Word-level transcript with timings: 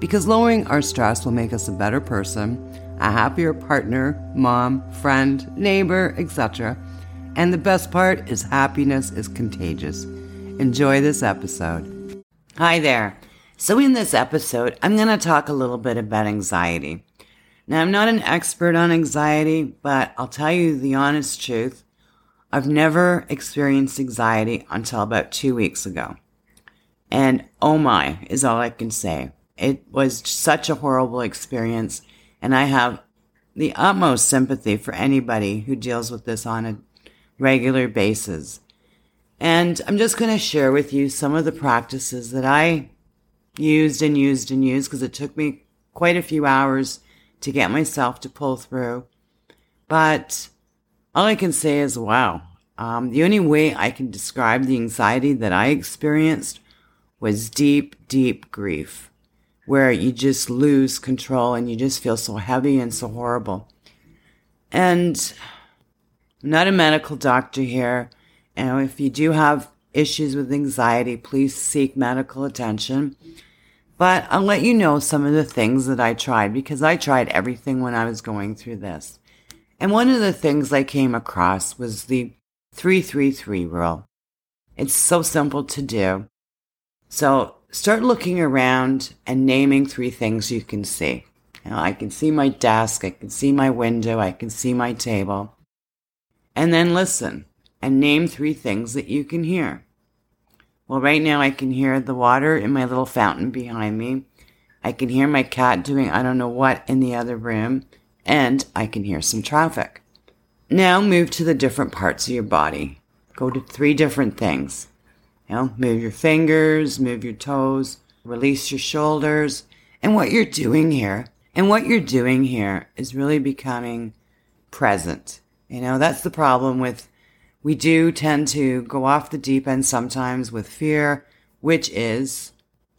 because 0.00 0.26
lowering 0.26 0.66
our 0.66 0.82
stress 0.82 1.24
will 1.24 1.32
make 1.32 1.52
us 1.52 1.68
a 1.68 1.72
better 1.72 2.00
person, 2.00 2.58
a 2.98 3.12
happier 3.12 3.52
partner, 3.52 4.20
mom, 4.34 4.90
friend, 4.90 5.54
neighbor, 5.56 6.14
etc. 6.18 6.76
And 7.36 7.52
the 7.52 7.58
best 7.58 7.90
part 7.90 8.28
is 8.28 8.42
happiness 8.42 9.10
is 9.10 9.28
contagious. 9.28 10.04
Enjoy 10.58 11.00
this 11.00 11.22
episode. 11.22 12.24
Hi 12.56 12.80
there. 12.80 13.18
So, 13.56 13.78
in 13.78 13.92
this 13.92 14.14
episode, 14.14 14.78
I'm 14.82 14.96
going 14.96 15.08
to 15.08 15.18
talk 15.18 15.48
a 15.48 15.52
little 15.52 15.76
bit 15.76 15.98
about 15.98 16.26
anxiety. 16.26 17.04
Now, 17.66 17.82
I'm 17.82 17.90
not 17.90 18.08
an 18.08 18.22
expert 18.22 18.74
on 18.74 18.90
anxiety, 18.90 19.64
but 19.64 20.14
I'll 20.16 20.28
tell 20.28 20.50
you 20.50 20.78
the 20.78 20.94
honest 20.94 21.42
truth. 21.42 21.84
I've 22.50 22.66
never 22.66 23.26
experienced 23.28 24.00
anxiety 24.00 24.66
until 24.70 25.02
about 25.02 25.30
two 25.30 25.54
weeks 25.54 25.84
ago. 25.84 26.16
And 27.10 27.44
oh 27.60 27.76
my, 27.76 28.26
is 28.30 28.44
all 28.44 28.58
I 28.58 28.70
can 28.70 28.90
say. 28.90 29.32
It 29.60 29.84
was 29.90 30.26
such 30.26 30.70
a 30.70 30.76
horrible 30.76 31.20
experience. 31.20 32.02
And 32.40 32.54
I 32.54 32.64
have 32.64 33.02
the 33.54 33.74
utmost 33.74 34.26
sympathy 34.26 34.76
for 34.76 34.94
anybody 34.94 35.60
who 35.60 35.76
deals 35.76 36.10
with 36.10 36.24
this 36.24 36.46
on 36.46 36.66
a 36.66 36.78
regular 37.38 37.86
basis. 37.86 38.60
And 39.38 39.80
I'm 39.86 39.98
just 39.98 40.16
going 40.16 40.30
to 40.30 40.38
share 40.38 40.72
with 40.72 40.92
you 40.92 41.08
some 41.08 41.34
of 41.34 41.44
the 41.44 41.52
practices 41.52 42.30
that 42.30 42.44
I 42.44 42.90
used 43.56 44.02
and 44.02 44.16
used 44.16 44.50
and 44.50 44.64
used 44.64 44.88
because 44.88 45.02
it 45.02 45.12
took 45.12 45.36
me 45.36 45.64
quite 45.92 46.16
a 46.16 46.22
few 46.22 46.46
hours 46.46 47.00
to 47.40 47.52
get 47.52 47.70
myself 47.70 48.20
to 48.20 48.28
pull 48.28 48.56
through. 48.56 49.04
But 49.88 50.48
all 51.14 51.24
I 51.24 51.34
can 51.34 51.52
say 51.52 51.80
is, 51.80 51.98
wow. 51.98 52.42
Um, 52.78 53.10
the 53.10 53.24
only 53.24 53.40
way 53.40 53.74
I 53.74 53.90
can 53.90 54.10
describe 54.10 54.64
the 54.64 54.76
anxiety 54.76 55.34
that 55.34 55.52
I 55.52 55.66
experienced 55.66 56.60
was 57.18 57.50
deep, 57.50 58.08
deep 58.08 58.50
grief, 58.50 59.09
where 59.70 59.92
you 59.92 60.10
just 60.10 60.50
lose 60.50 60.98
control 60.98 61.54
and 61.54 61.70
you 61.70 61.76
just 61.76 62.02
feel 62.02 62.16
so 62.16 62.34
heavy 62.38 62.80
and 62.80 62.92
so 62.92 63.06
horrible. 63.06 63.68
And 64.72 65.32
I'm 66.42 66.50
not 66.50 66.66
a 66.66 66.72
medical 66.72 67.14
doctor 67.14 67.62
here. 67.62 68.10
And 68.56 68.82
if 68.84 68.98
you 68.98 69.08
do 69.08 69.30
have 69.30 69.70
issues 69.92 70.34
with 70.34 70.52
anxiety, 70.52 71.16
please 71.16 71.54
seek 71.54 71.96
medical 71.96 72.44
attention. 72.44 73.14
But 73.96 74.26
I'll 74.28 74.40
let 74.40 74.62
you 74.62 74.74
know 74.74 74.98
some 74.98 75.24
of 75.24 75.34
the 75.34 75.44
things 75.44 75.86
that 75.86 76.00
I 76.00 76.14
tried 76.14 76.52
because 76.52 76.82
I 76.82 76.96
tried 76.96 77.28
everything 77.28 77.80
when 77.80 77.94
I 77.94 78.06
was 78.06 78.20
going 78.20 78.56
through 78.56 78.78
this. 78.78 79.20
And 79.78 79.92
one 79.92 80.08
of 80.08 80.18
the 80.18 80.32
things 80.32 80.72
I 80.72 80.82
came 80.82 81.14
across 81.14 81.78
was 81.78 82.06
the 82.06 82.32
333 82.74 83.66
rule. 83.66 84.04
It's 84.76 84.96
so 84.96 85.22
simple 85.22 85.62
to 85.62 85.80
do. 85.80 86.26
So 87.08 87.54
start 87.70 88.02
looking 88.02 88.40
around 88.40 89.14
and 89.26 89.46
naming 89.46 89.86
three 89.86 90.10
things 90.10 90.50
you 90.50 90.62
can 90.62 90.84
see. 90.84 91.24
You 91.64 91.70
know, 91.70 91.78
I 91.78 91.92
can 91.92 92.10
see 92.10 92.30
my 92.30 92.48
desk, 92.48 93.04
I 93.04 93.10
can 93.10 93.30
see 93.30 93.52
my 93.52 93.70
window, 93.70 94.18
I 94.18 94.32
can 94.32 94.50
see 94.50 94.74
my 94.74 94.92
table. 94.92 95.54
And 96.56 96.72
then 96.72 96.94
listen 96.94 97.44
and 97.82 98.00
name 98.00 98.26
three 98.26 98.54
things 98.54 98.94
that 98.94 99.08
you 99.08 99.24
can 99.24 99.44
hear. 99.44 99.84
Well, 100.88 101.00
right 101.00 101.22
now 101.22 101.40
I 101.40 101.50
can 101.50 101.70
hear 101.70 102.00
the 102.00 102.14
water 102.14 102.56
in 102.56 102.72
my 102.72 102.84
little 102.84 103.06
fountain 103.06 103.50
behind 103.50 103.96
me. 103.96 104.24
I 104.82 104.92
can 104.92 105.08
hear 105.08 105.28
my 105.28 105.42
cat 105.42 105.84
doing 105.84 106.10
I 106.10 106.22
don't 106.22 106.38
know 106.38 106.48
what 106.48 106.82
in 106.88 107.00
the 107.00 107.14
other 107.14 107.36
room. 107.36 107.86
And 108.26 108.64
I 108.74 108.86
can 108.86 109.04
hear 109.04 109.22
some 109.22 109.42
traffic. 109.42 110.02
Now 110.68 111.00
move 111.00 111.30
to 111.32 111.44
the 111.44 111.54
different 111.54 111.92
parts 111.92 112.26
of 112.26 112.34
your 112.34 112.42
body. 112.42 113.00
Go 113.36 113.50
to 113.50 113.60
three 113.60 113.94
different 113.94 114.36
things. 114.36 114.88
You 115.50 115.56
know, 115.56 115.74
move 115.76 116.00
your 116.00 116.12
fingers, 116.12 117.00
move 117.00 117.24
your 117.24 117.32
toes, 117.32 117.96
release 118.22 118.70
your 118.70 118.78
shoulders. 118.78 119.64
And 120.00 120.14
what 120.14 120.30
you're 120.30 120.44
doing 120.44 120.92
here, 120.92 121.26
and 121.56 121.68
what 121.68 121.86
you're 121.86 121.98
doing 121.98 122.44
here 122.44 122.88
is 122.96 123.16
really 123.16 123.40
becoming 123.40 124.14
present. 124.70 125.40
You 125.66 125.80
know, 125.80 125.98
that's 125.98 126.20
the 126.20 126.30
problem 126.30 126.78
with 126.78 127.08
we 127.64 127.74
do 127.74 128.12
tend 128.12 128.46
to 128.48 128.82
go 128.82 129.06
off 129.06 129.30
the 129.30 129.38
deep 129.38 129.66
end 129.66 129.84
sometimes 129.86 130.52
with 130.52 130.68
fear, 130.68 131.26
which 131.60 131.90
is 131.90 132.52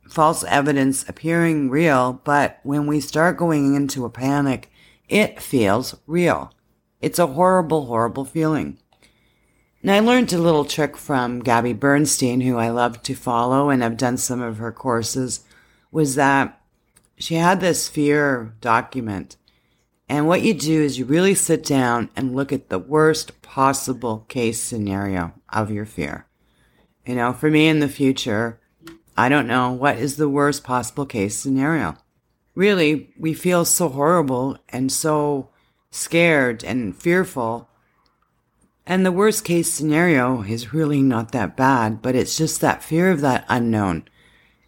false 0.09 0.43
evidence 0.43 1.07
appearing 1.07 1.69
real. 1.69 2.19
But 2.25 2.59
when 2.63 2.85
we 2.85 2.99
start 2.99 3.37
going 3.37 3.75
into 3.75 4.03
a 4.03 4.09
panic, 4.09 4.69
it 5.07 5.41
feels 5.41 5.95
real. 6.05 6.51
It's 6.99 7.17
a 7.17 7.27
horrible, 7.27 7.85
horrible 7.85 8.25
feeling. 8.25 8.77
And 9.81 9.91
I 9.91 9.99
learned 9.99 10.31
a 10.33 10.37
little 10.37 10.65
trick 10.65 10.95
from 10.95 11.39
Gabby 11.39 11.73
Bernstein, 11.73 12.41
who 12.41 12.57
I 12.57 12.69
love 12.69 13.01
to 13.03 13.15
follow 13.15 13.69
and 13.69 13.81
have 13.81 13.97
done 13.97 14.17
some 14.17 14.41
of 14.41 14.57
her 14.57 14.71
courses, 14.71 15.41
was 15.91 16.15
that 16.15 16.61
she 17.17 17.35
had 17.35 17.61
this 17.61 17.87
fear 17.87 18.53
document 18.61 19.37
and 20.11 20.27
what 20.27 20.41
you 20.41 20.53
do 20.53 20.81
is 20.81 20.99
you 20.99 21.05
really 21.05 21.33
sit 21.33 21.63
down 21.63 22.09
and 22.17 22.35
look 22.35 22.51
at 22.51 22.67
the 22.67 22.77
worst 22.77 23.41
possible 23.41 24.25
case 24.27 24.59
scenario 24.59 25.31
of 25.47 25.71
your 25.71 25.85
fear. 25.85 26.27
You 27.05 27.15
know, 27.15 27.31
for 27.31 27.49
me 27.49 27.69
in 27.69 27.79
the 27.79 27.87
future, 27.87 28.59
I 29.15 29.29
don't 29.29 29.47
know 29.47 29.71
what 29.71 29.95
is 29.95 30.17
the 30.17 30.27
worst 30.27 30.65
possible 30.65 31.05
case 31.05 31.37
scenario. 31.37 31.95
Really, 32.55 33.13
we 33.17 33.33
feel 33.33 33.63
so 33.63 33.87
horrible 33.87 34.57
and 34.67 34.91
so 34.91 35.47
scared 35.91 36.61
and 36.65 36.93
fearful. 36.93 37.69
And 38.85 39.05
the 39.05 39.11
worst 39.11 39.45
case 39.45 39.71
scenario 39.71 40.41
is 40.41 40.73
really 40.73 41.01
not 41.01 41.31
that 41.31 41.55
bad, 41.55 42.01
but 42.01 42.15
it's 42.15 42.37
just 42.37 42.61
that 42.61 42.83
fear 42.83 43.11
of 43.11 43.21
that 43.21 43.45
unknown. 43.47 44.07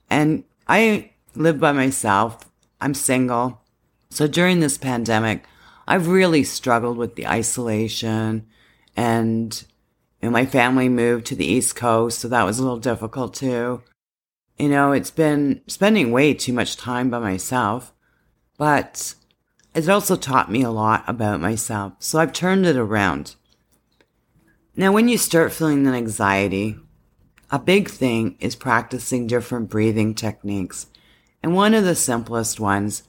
And 0.09 0.43
I 0.67 1.11
live 1.35 1.59
by 1.59 1.71
myself. 1.71 2.49
I'm 2.79 2.93
single. 2.93 3.61
So 4.09 4.27
during 4.27 4.59
this 4.59 4.77
pandemic, 4.77 5.45
I've 5.87 6.07
really 6.07 6.43
struggled 6.43 6.97
with 6.97 7.15
the 7.15 7.27
isolation 7.27 8.47
and 8.95 9.63
you 10.21 10.29
know, 10.29 10.31
my 10.31 10.45
family 10.45 10.87
moved 10.87 11.25
to 11.25 11.35
the 11.35 11.45
East 11.45 11.75
Coast, 11.75 12.19
so 12.19 12.29
that 12.29 12.45
was 12.45 12.57
a 12.57 12.63
little 12.63 12.79
difficult 12.79 13.33
too. 13.33 13.81
You 14.57 14.69
know, 14.69 14.93
it's 14.93 15.11
been 15.11 15.61
spending 15.67 16.11
way 16.11 16.33
too 16.33 16.53
much 16.53 16.77
time 16.77 17.09
by 17.09 17.19
myself, 17.19 17.91
but 18.57 19.15
it 19.73 19.89
also 19.89 20.15
taught 20.15 20.51
me 20.51 20.61
a 20.61 20.69
lot 20.69 21.03
about 21.07 21.41
myself. 21.41 21.93
So 21.99 22.19
I've 22.19 22.31
turned 22.31 22.65
it 22.65 22.77
around. 22.77 23.35
Now, 24.75 24.91
when 24.91 25.07
you 25.07 25.19
start 25.19 25.53
feeling 25.53 25.83
the 25.83 25.91
anxiety, 25.91 26.77
a 27.51 27.59
big 27.59 27.89
thing 27.89 28.37
is 28.39 28.55
practicing 28.55 29.27
different 29.27 29.69
breathing 29.69 30.15
techniques. 30.15 30.87
And 31.43 31.53
one 31.53 31.75
of 31.75 31.83
the 31.83 31.93
simplest 31.93 32.59
ones 32.59 33.03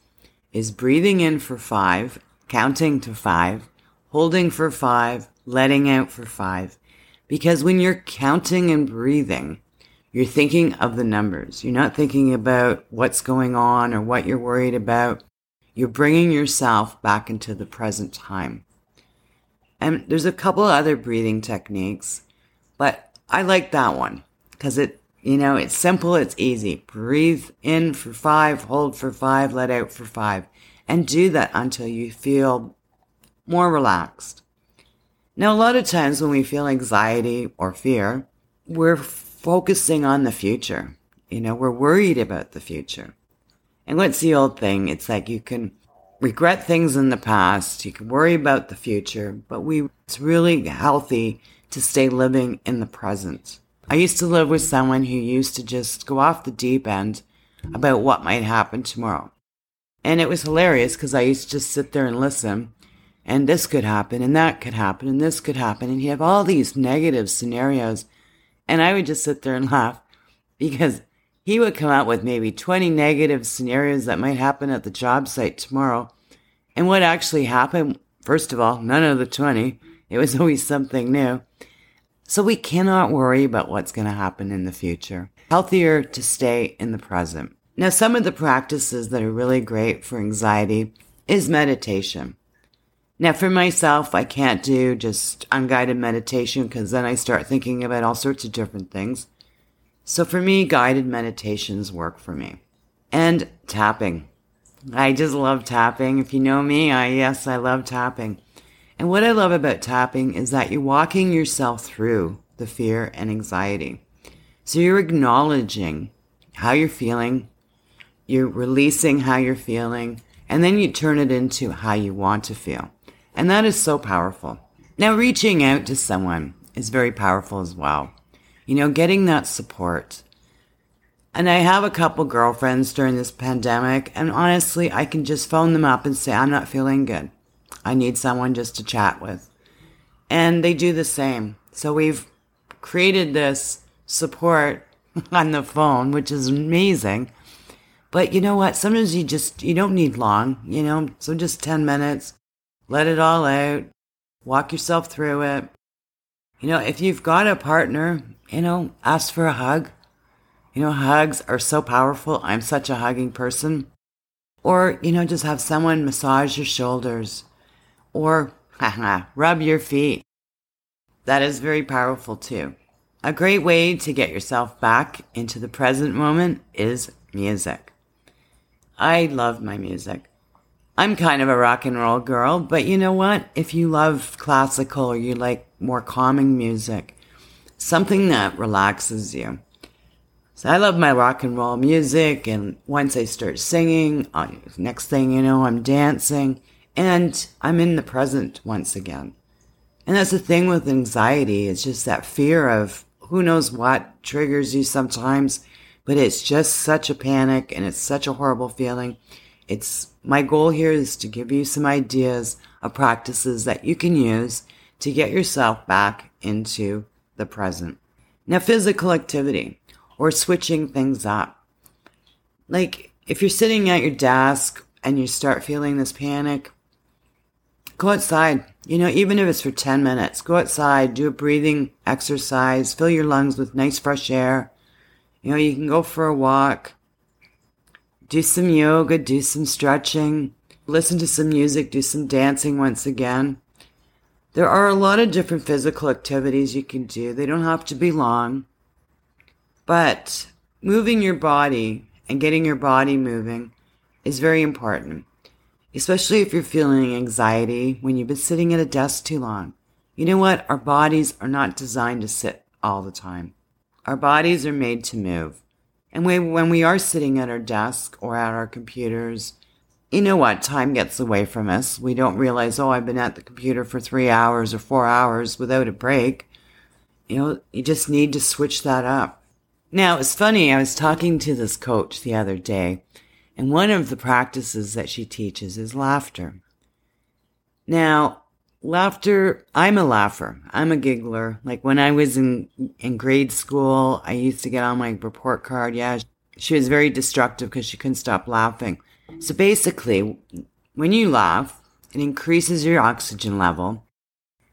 is 0.52 0.70
breathing 0.70 1.20
in 1.20 1.38
for 1.38 1.56
five, 1.56 2.18
counting 2.48 3.00
to 3.00 3.14
five, 3.14 3.70
holding 4.10 4.50
for 4.50 4.70
five, 4.70 5.30
letting 5.46 5.88
out 5.88 6.10
for 6.10 6.26
five. 6.26 6.76
Because 7.28 7.64
when 7.64 7.80
you're 7.80 8.02
counting 8.02 8.70
and 8.70 8.86
breathing, 8.86 9.62
you're 10.12 10.26
thinking 10.26 10.74
of 10.74 10.96
the 10.96 11.04
numbers. 11.04 11.64
You're 11.64 11.72
not 11.72 11.96
thinking 11.96 12.34
about 12.34 12.84
what's 12.90 13.22
going 13.22 13.56
on 13.56 13.94
or 13.94 14.02
what 14.02 14.26
you're 14.26 14.36
worried 14.36 14.74
about. 14.74 15.24
You're 15.72 15.88
bringing 15.88 16.30
yourself 16.30 17.00
back 17.00 17.30
into 17.30 17.54
the 17.54 17.64
present 17.64 18.12
time. 18.12 18.66
And 19.84 20.06
there's 20.08 20.24
a 20.24 20.32
couple 20.32 20.62
other 20.62 20.96
breathing 20.96 21.42
techniques, 21.42 22.22
but 22.78 23.14
I 23.28 23.42
like 23.42 23.72
that 23.72 23.98
one 23.98 24.24
because 24.50 24.78
it 24.78 25.02
you 25.20 25.36
know, 25.36 25.56
it's 25.56 25.76
simple, 25.76 26.14
it's 26.14 26.34
easy. 26.38 26.84
Breathe 26.86 27.50
in 27.62 27.92
for 27.92 28.14
five, 28.14 28.64
hold 28.64 28.96
for 28.96 29.12
five, 29.12 29.52
let 29.52 29.70
out 29.70 29.92
for 29.92 30.06
five. 30.06 30.46
And 30.88 31.06
do 31.06 31.28
that 31.30 31.50
until 31.52 31.86
you 31.86 32.10
feel 32.10 32.76
more 33.46 33.70
relaxed. 33.70 34.42
Now, 35.36 35.52
a 35.52 35.56
lot 35.56 35.76
of 35.76 35.84
times 35.84 36.22
when 36.22 36.30
we 36.30 36.42
feel 36.42 36.66
anxiety 36.66 37.52
or 37.58 37.74
fear, 37.74 38.26
we're 38.66 38.96
focusing 38.96 40.06
on 40.06 40.24
the 40.24 40.32
future. 40.32 40.96
You 41.28 41.42
know, 41.42 41.54
we're 41.54 41.70
worried 41.70 42.16
about 42.18 42.52
the 42.52 42.60
future. 42.60 43.14
And 43.86 43.98
what's 43.98 44.20
the 44.20 44.34
old 44.34 44.58
thing? 44.58 44.88
It's 44.88 45.10
like 45.10 45.28
you 45.28 45.40
can 45.40 45.72
regret 46.24 46.66
things 46.66 46.96
in 46.96 47.10
the 47.10 47.18
past, 47.18 47.84
you 47.84 47.92
can 47.92 48.08
worry 48.08 48.32
about 48.32 48.70
the 48.70 48.74
future, 48.74 49.30
but 49.46 49.60
we, 49.60 49.82
it's 50.06 50.18
really 50.18 50.66
healthy 50.66 51.38
to 51.68 51.82
stay 51.82 52.08
living 52.08 52.58
in 52.64 52.80
the 52.80 52.86
present. 52.86 53.58
I 53.90 53.96
used 53.96 54.18
to 54.20 54.26
live 54.26 54.48
with 54.48 54.62
someone 54.62 55.04
who 55.04 55.16
used 55.16 55.54
to 55.56 55.62
just 55.62 56.06
go 56.06 56.18
off 56.18 56.44
the 56.44 56.50
deep 56.50 56.86
end 56.86 57.20
about 57.74 58.00
what 58.00 58.24
might 58.24 58.42
happen 58.42 58.82
tomorrow. 58.82 59.32
And 60.02 60.18
it 60.18 60.30
was 60.30 60.42
hilarious 60.42 60.96
because 60.96 61.14
I 61.14 61.20
used 61.20 61.44
to 61.44 61.56
just 61.56 61.70
sit 61.70 61.92
there 61.92 62.06
and 62.06 62.18
listen. 62.18 62.72
And 63.26 63.46
this 63.46 63.66
could 63.66 63.84
happen, 63.84 64.22
and 64.22 64.34
that 64.34 64.62
could 64.62 64.74
happen, 64.74 65.08
and 65.08 65.20
this 65.20 65.40
could 65.40 65.56
happen. 65.56 65.90
And 65.90 66.00
he'd 66.00 66.08
have 66.08 66.22
all 66.22 66.44
these 66.44 66.74
negative 66.74 67.28
scenarios. 67.28 68.06
And 68.66 68.80
I 68.80 68.94
would 68.94 69.04
just 69.04 69.24
sit 69.24 69.42
there 69.42 69.56
and 69.56 69.70
laugh 69.70 70.00
because 70.56 71.02
he 71.42 71.60
would 71.60 71.74
come 71.74 71.90
out 71.90 72.06
with 72.06 72.24
maybe 72.24 72.50
20 72.50 72.88
negative 72.88 73.46
scenarios 73.46 74.06
that 74.06 74.18
might 74.18 74.38
happen 74.38 74.70
at 74.70 74.84
the 74.84 74.90
job 74.90 75.28
site 75.28 75.58
tomorrow. 75.58 76.10
And 76.76 76.86
what 76.86 77.02
actually 77.02 77.44
happened, 77.44 77.98
first 78.22 78.52
of 78.52 78.60
all, 78.60 78.80
none 78.80 79.02
of 79.02 79.18
the 79.18 79.26
20. 79.26 79.78
It 80.08 80.18
was 80.18 80.34
always 80.40 80.66
something 80.66 81.10
new. 81.10 81.42
So 82.26 82.42
we 82.42 82.56
cannot 82.56 83.10
worry 83.10 83.44
about 83.44 83.68
what's 83.68 83.92
going 83.92 84.06
to 84.06 84.12
happen 84.12 84.50
in 84.50 84.64
the 84.64 84.72
future. 84.72 85.30
Healthier 85.50 86.02
to 86.02 86.22
stay 86.22 86.76
in 86.80 86.92
the 86.92 86.98
present. 86.98 87.54
Now, 87.76 87.90
some 87.90 88.16
of 88.16 88.24
the 88.24 88.32
practices 88.32 89.10
that 89.10 89.22
are 89.22 89.32
really 89.32 89.60
great 89.60 90.04
for 90.04 90.18
anxiety 90.18 90.94
is 91.26 91.48
meditation. 91.48 92.36
Now, 93.18 93.32
for 93.32 93.50
myself, 93.50 94.14
I 94.14 94.24
can't 94.24 94.62
do 94.62 94.94
just 94.94 95.46
unguided 95.52 95.96
meditation 95.96 96.64
because 96.64 96.90
then 96.90 97.04
I 97.04 97.14
start 97.14 97.46
thinking 97.46 97.84
about 97.84 98.04
all 98.04 98.14
sorts 98.14 98.44
of 98.44 98.52
different 98.52 98.90
things. 98.90 99.28
So 100.04 100.24
for 100.24 100.40
me, 100.40 100.64
guided 100.66 101.06
meditations 101.06 101.92
work 101.92 102.18
for 102.18 102.32
me. 102.32 102.60
And 103.12 103.48
tapping. 103.66 104.28
I 104.92 105.12
just 105.12 105.34
love 105.34 105.64
tapping. 105.64 106.18
If 106.18 106.34
you 106.34 106.40
know 106.40 106.62
me, 106.62 106.92
I, 106.92 107.08
yes, 107.08 107.46
I 107.46 107.56
love 107.56 107.84
tapping. 107.84 108.40
And 108.98 109.08
what 109.08 109.24
I 109.24 109.32
love 109.32 109.52
about 109.52 109.82
tapping 109.82 110.34
is 110.34 110.50
that 110.50 110.70
you're 110.70 110.80
walking 110.80 111.32
yourself 111.32 111.84
through 111.84 112.42
the 112.56 112.66
fear 112.66 113.10
and 113.14 113.30
anxiety. 113.30 114.02
So 114.64 114.78
you're 114.78 114.98
acknowledging 114.98 116.10
how 116.54 116.72
you're 116.72 116.88
feeling, 116.88 117.48
you're 118.26 118.48
releasing 118.48 119.20
how 119.20 119.36
you're 119.36 119.56
feeling, 119.56 120.22
and 120.48 120.62
then 120.62 120.78
you 120.78 120.90
turn 120.90 121.18
it 121.18 121.32
into 121.32 121.70
how 121.70 121.94
you 121.94 122.14
want 122.14 122.44
to 122.44 122.54
feel. 122.54 122.90
And 123.34 123.50
that 123.50 123.64
is 123.64 123.80
so 123.80 123.98
powerful. 123.98 124.58
Now, 124.96 125.14
reaching 125.14 125.64
out 125.64 125.86
to 125.86 125.96
someone 125.96 126.54
is 126.74 126.88
very 126.90 127.10
powerful 127.10 127.60
as 127.60 127.74
well. 127.74 128.12
You 128.66 128.76
know, 128.76 128.90
getting 128.90 129.24
that 129.24 129.46
support. 129.46 130.22
And 131.34 131.50
I 131.50 131.56
have 131.56 131.82
a 131.82 131.90
couple 131.90 132.24
girlfriends 132.24 132.92
during 132.92 133.16
this 133.16 133.32
pandemic, 133.32 134.12
and 134.14 134.30
honestly, 134.30 134.92
I 134.92 135.04
can 135.04 135.24
just 135.24 135.50
phone 135.50 135.72
them 135.72 135.84
up 135.84 136.06
and 136.06 136.16
say, 136.16 136.32
I'm 136.32 136.50
not 136.50 136.68
feeling 136.68 137.04
good. 137.04 137.28
I 137.84 137.94
need 137.94 138.16
someone 138.16 138.54
just 138.54 138.76
to 138.76 138.84
chat 138.84 139.20
with. 139.20 139.50
And 140.30 140.62
they 140.62 140.74
do 140.74 140.92
the 140.92 141.04
same. 141.04 141.56
So 141.72 141.92
we've 141.92 142.26
created 142.80 143.34
this 143.34 143.80
support 144.06 144.86
on 145.32 145.50
the 145.50 145.64
phone, 145.64 146.12
which 146.12 146.30
is 146.30 146.48
amazing. 146.48 147.32
But 148.12 148.32
you 148.32 148.40
know 148.40 148.56
what? 148.56 148.76
Sometimes 148.76 149.16
you 149.16 149.24
just, 149.24 149.60
you 149.60 149.74
don't 149.74 149.94
need 149.94 150.16
long, 150.16 150.58
you 150.64 150.84
know, 150.84 151.08
so 151.18 151.34
just 151.34 151.64
10 151.64 151.84
minutes, 151.84 152.34
let 152.86 153.08
it 153.08 153.18
all 153.18 153.44
out, 153.44 153.86
walk 154.44 154.70
yourself 154.70 155.08
through 155.08 155.42
it. 155.42 155.68
You 156.60 156.68
know, 156.68 156.78
if 156.78 157.00
you've 157.00 157.24
got 157.24 157.48
a 157.48 157.56
partner, 157.56 158.22
you 158.50 158.62
know, 158.62 158.92
ask 159.04 159.34
for 159.34 159.46
a 159.46 159.52
hug. 159.52 159.90
You 160.74 160.82
know, 160.82 160.92
hugs 160.92 161.40
are 161.42 161.60
so 161.60 161.80
powerful. 161.80 162.40
I'm 162.42 162.60
such 162.60 162.90
a 162.90 162.96
hugging 162.96 163.30
person. 163.30 163.86
Or, 164.64 164.98
you 165.02 165.12
know, 165.12 165.24
just 165.24 165.44
have 165.44 165.60
someone 165.60 166.04
massage 166.04 166.58
your 166.58 166.66
shoulders 166.66 167.44
or 168.12 168.52
rub 169.36 169.62
your 169.62 169.78
feet. 169.78 170.22
That 171.26 171.42
is 171.42 171.60
very 171.60 171.84
powerful 171.84 172.36
too. 172.36 172.74
A 173.22 173.32
great 173.32 173.60
way 173.60 173.94
to 173.96 174.12
get 174.12 174.30
yourself 174.30 174.80
back 174.80 175.20
into 175.32 175.60
the 175.60 175.68
present 175.68 176.14
moment 176.14 176.60
is 176.74 177.12
music. 177.32 177.92
I 178.98 179.26
love 179.26 179.62
my 179.62 179.78
music. 179.78 180.24
I'm 180.98 181.16
kind 181.16 181.40
of 181.40 181.48
a 181.48 181.56
rock 181.56 181.84
and 181.84 181.96
roll 181.96 182.20
girl, 182.20 182.60
but 182.60 182.84
you 182.84 182.98
know 182.98 183.12
what? 183.12 183.46
If 183.54 183.74
you 183.74 183.88
love 183.88 184.36
classical 184.38 185.06
or 185.06 185.16
you 185.16 185.34
like 185.34 185.66
more 185.80 186.00
calming 186.00 186.58
music, 186.58 187.16
something 187.78 188.28
that 188.28 188.58
relaxes 188.58 189.34
you. 189.34 189.60
So 190.56 190.68
I 190.68 190.76
love 190.76 190.96
my 190.96 191.12
rock 191.12 191.42
and 191.42 191.56
roll 191.56 191.76
music, 191.76 192.46
and 192.46 192.76
once 192.86 193.16
I 193.16 193.24
start 193.24 193.58
singing, 193.58 194.28
next 194.78 195.08
thing 195.08 195.32
you 195.32 195.42
know, 195.42 195.64
I'm 195.64 195.82
dancing. 195.82 196.60
And 196.96 197.46
I'm 197.60 197.80
in 197.80 197.96
the 197.96 198.02
present 198.02 198.60
once 198.64 198.94
again. 198.94 199.34
And 200.06 200.14
that's 200.14 200.30
the 200.30 200.38
thing 200.38 200.68
with 200.68 200.88
anxiety. 200.88 201.66
It's 201.66 201.82
just 201.82 202.04
that 202.04 202.24
fear 202.24 202.68
of 202.68 203.04
who 203.18 203.42
knows 203.42 203.72
what 203.72 204.22
triggers 204.22 204.76
you 204.76 204.84
sometimes, 204.84 205.64
but 206.04 206.16
it's 206.16 206.40
just 206.40 206.76
such 206.76 207.10
a 207.10 207.16
panic 207.16 207.72
and 207.74 207.84
it's 207.84 207.98
such 207.98 208.28
a 208.28 208.34
horrible 208.34 208.68
feeling. 208.68 209.16
It's 209.66 210.12
my 210.22 210.42
goal 210.42 210.70
here 210.70 210.92
is 210.92 211.16
to 211.16 211.26
give 211.26 211.50
you 211.50 211.64
some 211.64 211.84
ideas 211.84 212.58
of 212.80 212.94
practices 212.94 213.64
that 213.64 213.84
you 213.84 213.96
can 213.96 214.14
use 214.14 214.62
to 215.00 215.10
get 215.10 215.32
yourself 215.32 215.84
back 215.86 216.30
into 216.42 217.06
the 217.36 217.46
present. 217.46 217.98
Now, 218.46 218.58
physical 218.58 219.10
activity 219.10 219.80
or 220.18 220.30
switching 220.30 220.88
things 220.88 221.24
up. 221.26 221.64
Like 222.68 223.12
if 223.26 223.42
you're 223.42 223.48
sitting 223.48 223.90
at 223.90 224.02
your 224.02 224.10
desk 224.10 224.86
and 225.02 225.18
you 225.18 225.26
start 225.26 225.64
feeling 225.64 225.96
this 225.96 226.12
panic, 226.12 226.70
Go 227.96 228.10
outside. 228.10 228.64
You 228.86 228.98
know, 228.98 229.08
even 229.08 229.38
if 229.38 229.48
it's 229.48 229.60
for 229.60 229.70
10 229.70 230.02
minutes, 230.02 230.42
go 230.42 230.56
outside, 230.56 231.14
do 231.14 231.28
a 231.28 231.30
breathing 231.30 231.92
exercise, 232.06 232.92
fill 232.92 233.08
your 233.08 233.24
lungs 233.24 233.56
with 233.56 233.74
nice 233.74 233.98
fresh 233.98 234.30
air. 234.30 234.72
You 235.42 235.52
know, 235.52 235.56
you 235.56 235.74
can 235.74 235.86
go 235.86 236.02
for 236.02 236.26
a 236.26 236.34
walk, 236.34 236.94
do 238.28 238.42
some 238.42 238.68
yoga, 238.68 239.16
do 239.16 239.40
some 239.40 239.64
stretching, 239.64 240.54
listen 240.86 241.18
to 241.18 241.26
some 241.26 241.48
music, 241.50 241.90
do 241.90 242.02
some 242.02 242.26
dancing 242.26 242.78
once 242.78 243.06
again. 243.06 243.58
There 244.52 244.68
are 244.68 244.88
a 244.88 244.94
lot 244.94 245.18
of 245.18 245.30
different 245.30 245.64
physical 245.64 246.08
activities 246.10 246.76
you 246.76 246.84
can 246.84 247.04
do. 247.04 247.32
They 247.32 247.46
don't 247.46 247.64
have 247.64 247.84
to 247.86 247.94
be 247.94 248.12
long, 248.12 248.66
but 249.86 250.48
moving 250.82 251.22
your 251.22 251.34
body 251.34 252.06
and 252.28 252.40
getting 252.40 252.64
your 252.64 252.76
body 252.76 253.16
moving 253.16 253.72
is 254.24 254.38
very 254.38 254.62
important 254.62 255.24
especially 255.94 256.40
if 256.40 256.52
you're 256.52 256.62
feeling 256.62 257.14
anxiety 257.14 257.98
when 258.00 258.16
you've 258.16 258.28
been 258.28 258.36
sitting 258.36 258.74
at 258.74 258.80
a 258.80 258.84
desk 258.84 259.24
too 259.24 259.38
long. 259.38 259.74
You 260.16 260.24
know 260.24 260.38
what? 260.38 260.66
Our 260.68 260.76
bodies 260.76 261.34
are 261.40 261.48
not 261.48 261.76
designed 261.76 262.22
to 262.22 262.28
sit 262.28 262.64
all 262.82 263.02
the 263.02 263.12
time. 263.12 263.54
Our 264.04 264.16
bodies 264.16 264.66
are 264.66 264.72
made 264.72 265.04
to 265.04 265.16
move. 265.16 265.62
And 266.12 266.24
when 266.24 266.68
we 266.68 266.82
are 266.82 266.98
sitting 266.98 267.38
at 267.38 267.48
our 267.48 267.58
desk 267.58 268.16
or 268.20 268.36
at 268.36 268.52
our 268.52 268.66
computers, 268.66 269.54
you 270.12 270.20
know 270.20 270.36
what? 270.36 270.62
Time 270.62 270.94
gets 270.94 271.18
away 271.18 271.44
from 271.44 271.68
us. 271.68 271.98
We 271.98 272.14
don't 272.14 272.36
realize, 272.36 272.78
oh, 272.78 272.90
I've 272.90 273.06
been 273.06 273.18
at 273.18 273.34
the 273.34 273.42
computer 273.42 273.84
for 273.84 273.98
three 273.98 274.30
hours 274.30 274.72
or 274.72 274.78
four 274.78 275.06
hours 275.06 275.58
without 275.58 275.88
a 275.88 275.92
break. 275.92 276.48
You 277.28 277.36
know, 277.36 277.60
you 277.72 277.82
just 277.82 278.08
need 278.08 278.32
to 278.34 278.40
switch 278.40 278.82
that 278.82 279.04
up. 279.04 279.42
Now, 279.94 280.18
it's 280.18 280.34
funny. 280.34 280.72
I 280.72 280.78
was 280.78 280.96
talking 280.96 281.38
to 281.38 281.54
this 281.54 281.76
coach 281.76 282.22
the 282.22 282.34
other 282.34 282.58
day 282.58 283.04
and 283.56 283.70
one 283.70 283.92
of 283.92 284.10
the 284.10 284.16
practices 284.16 284.94
that 284.94 285.08
she 285.08 285.24
teaches 285.24 285.78
is 285.78 285.94
laughter. 285.94 286.60
Now, 287.86 288.42
laughter, 288.82 289.64
I'm 289.72 289.96
a 289.96 290.02
laugher. 290.02 290.60
I'm 290.72 290.90
a 290.90 290.96
giggler. 290.96 291.60
Like 291.62 291.84
when 291.84 292.00
I 292.00 292.10
was 292.10 292.36
in, 292.36 292.70
in 292.98 293.16
grade 293.16 293.52
school, 293.52 294.20
I 294.24 294.32
used 294.32 294.64
to 294.64 294.68
get 294.68 294.82
on 294.82 294.98
my 294.98 295.16
report 295.22 295.62
card. 295.62 295.94
Yeah, 295.94 296.18
she 296.56 296.74
was 296.74 296.88
very 296.88 297.08
destructive 297.08 297.70
because 297.70 297.86
she 297.86 297.96
couldn't 297.96 298.16
stop 298.16 298.48
laughing. 298.48 298.98
So 299.38 299.54
basically, 299.54 300.40
when 300.96 301.12
you 301.12 301.30
laugh, 301.30 301.80
it 302.12 302.20
increases 302.20 302.84
your 302.84 303.00
oxygen 303.00 303.58
level 303.58 304.08